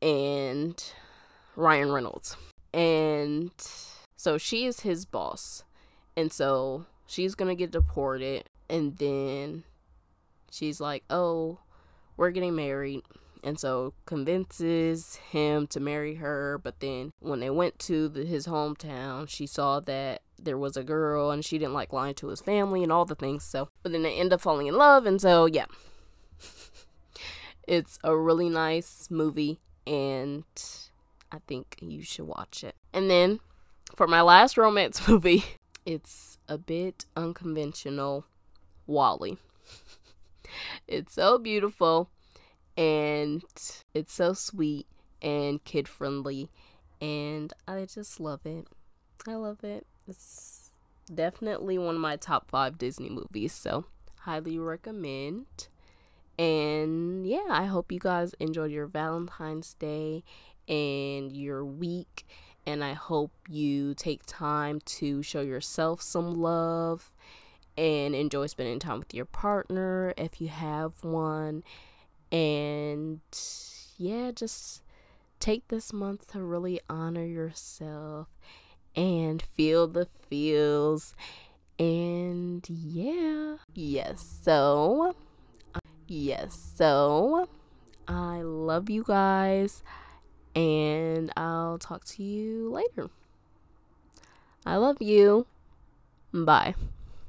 and 0.00 0.82
Ryan 1.56 1.92
Reynolds. 1.92 2.36
And 2.72 3.50
so 4.16 4.38
she 4.38 4.64
is 4.64 4.80
his 4.80 5.04
boss. 5.04 5.64
And 6.16 6.32
so 6.32 6.86
she's 7.06 7.34
going 7.34 7.48
to 7.48 7.54
get 7.54 7.70
deported. 7.70 8.44
And 8.68 8.96
then 8.98 9.64
she's 10.50 10.80
like, 10.80 11.04
oh, 11.10 11.58
we're 12.16 12.30
getting 12.30 12.54
married 12.54 13.02
and 13.42 13.58
so 13.58 13.94
convinces 14.06 15.16
him 15.30 15.66
to 15.66 15.80
marry 15.80 16.16
her 16.16 16.60
but 16.62 16.80
then 16.80 17.12
when 17.20 17.40
they 17.40 17.50
went 17.50 17.78
to 17.78 18.08
the, 18.08 18.24
his 18.24 18.46
hometown 18.46 19.28
she 19.28 19.46
saw 19.46 19.80
that 19.80 20.22
there 20.38 20.58
was 20.58 20.76
a 20.76 20.84
girl 20.84 21.30
and 21.30 21.44
she 21.44 21.58
didn't 21.58 21.74
like 21.74 21.92
lying 21.92 22.14
to 22.14 22.28
his 22.28 22.40
family 22.40 22.82
and 22.82 22.92
all 22.92 23.04
the 23.04 23.14
things 23.14 23.44
so 23.44 23.68
but 23.82 23.92
then 23.92 24.02
they 24.02 24.14
end 24.14 24.32
up 24.32 24.40
falling 24.40 24.66
in 24.66 24.76
love 24.76 25.06
and 25.06 25.20
so 25.20 25.46
yeah 25.46 25.66
it's 27.68 27.98
a 28.04 28.16
really 28.16 28.48
nice 28.48 29.08
movie 29.10 29.60
and 29.86 30.44
i 31.32 31.38
think 31.46 31.76
you 31.80 32.02
should 32.02 32.26
watch 32.26 32.64
it 32.64 32.74
and 32.92 33.10
then 33.10 33.40
for 33.94 34.06
my 34.06 34.20
last 34.20 34.56
romance 34.56 35.06
movie 35.08 35.44
it's 35.86 36.38
a 36.48 36.58
bit 36.58 37.06
unconventional 37.16 38.24
WALL-E 38.86 39.38
it's 40.88 41.14
so 41.14 41.38
beautiful 41.38 42.10
and 42.76 43.42
it's 43.94 44.12
so 44.12 44.32
sweet 44.32 44.86
and 45.22 45.62
kid 45.64 45.86
friendly 45.86 46.50
and 47.00 47.52
I 47.66 47.86
just 47.86 48.20
love 48.20 48.44
it. 48.44 48.66
I 49.26 49.34
love 49.34 49.64
it. 49.64 49.86
It's 50.06 50.70
definitely 51.12 51.78
one 51.78 51.94
of 51.94 52.00
my 52.00 52.16
top 52.16 52.50
5 52.50 52.78
Disney 52.78 53.08
movies, 53.08 53.52
so 53.52 53.86
highly 54.20 54.58
recommend. 54.58 55.46
And 56.38 57.26
yeah, 57.26 57.46
I 57.50 57.66
hope 57.66 57.92
you 57.92 57.98
guys 57.98 58.34
enjoyed 58.40 58.70
your 58.70 58.86
Valentine's 58.86 59.74
Day 59.74 60.24
and 60.70 61.32
your 61.36 61.64
week 61.66 62.26
and 62.66 62.84
I 62.84 62.94
hope 62.94 63.32
you 63.48 63.94
take 63.94 64.22
time 64.26 64.80
to 64.86 65.22
show 65.22 65.42
yourself 65.42 66.02
some 66.02 66.40
love 66.40 67.12
and 67.76 68.14
enjoy 68.14 68.46
spending 68.46 68.78
time 68.80 68.98
with 69.00 69.14
your 69.14 69.24
partner 69.26 70.14
if 70.18 70.40
you 70.40 70.48
have 70.48 71.04
one. 71.04 71.64
And 72.32 73.20
yeah, 73.98 74.30
just 74.32 74.82
take 75.40 75.68
this 75.68 75.92
month 75.92 76.32
to 76.32 76.42
really 76.42 76.80
honor 76.88 77.24
yourself 77.24 78.28
and 78.96 79.42
feel 79.42 79.88
the 79.88 80.06
feels. 80.06 81.14
And 81.78 82.64
yeah, 82.68 83.56
yes, 83.74 84.40
so 84.42 85.14
yes, 86.08 86.72
so 86.76 87.48
I 88.08 88.42
love 88.42 88.90
you 88.90 89.04
guys, 89.06 89.82
and 90.54 91.30
I'll 91.36 91.78
talk 91.78 92.04
to 92.06 92.22
you 92.22 92.70
later. 92.70 93.10
I 94.66 94.76
love 94.76 95.00
you. 95.00 95.46
Bye. 96.32 96.74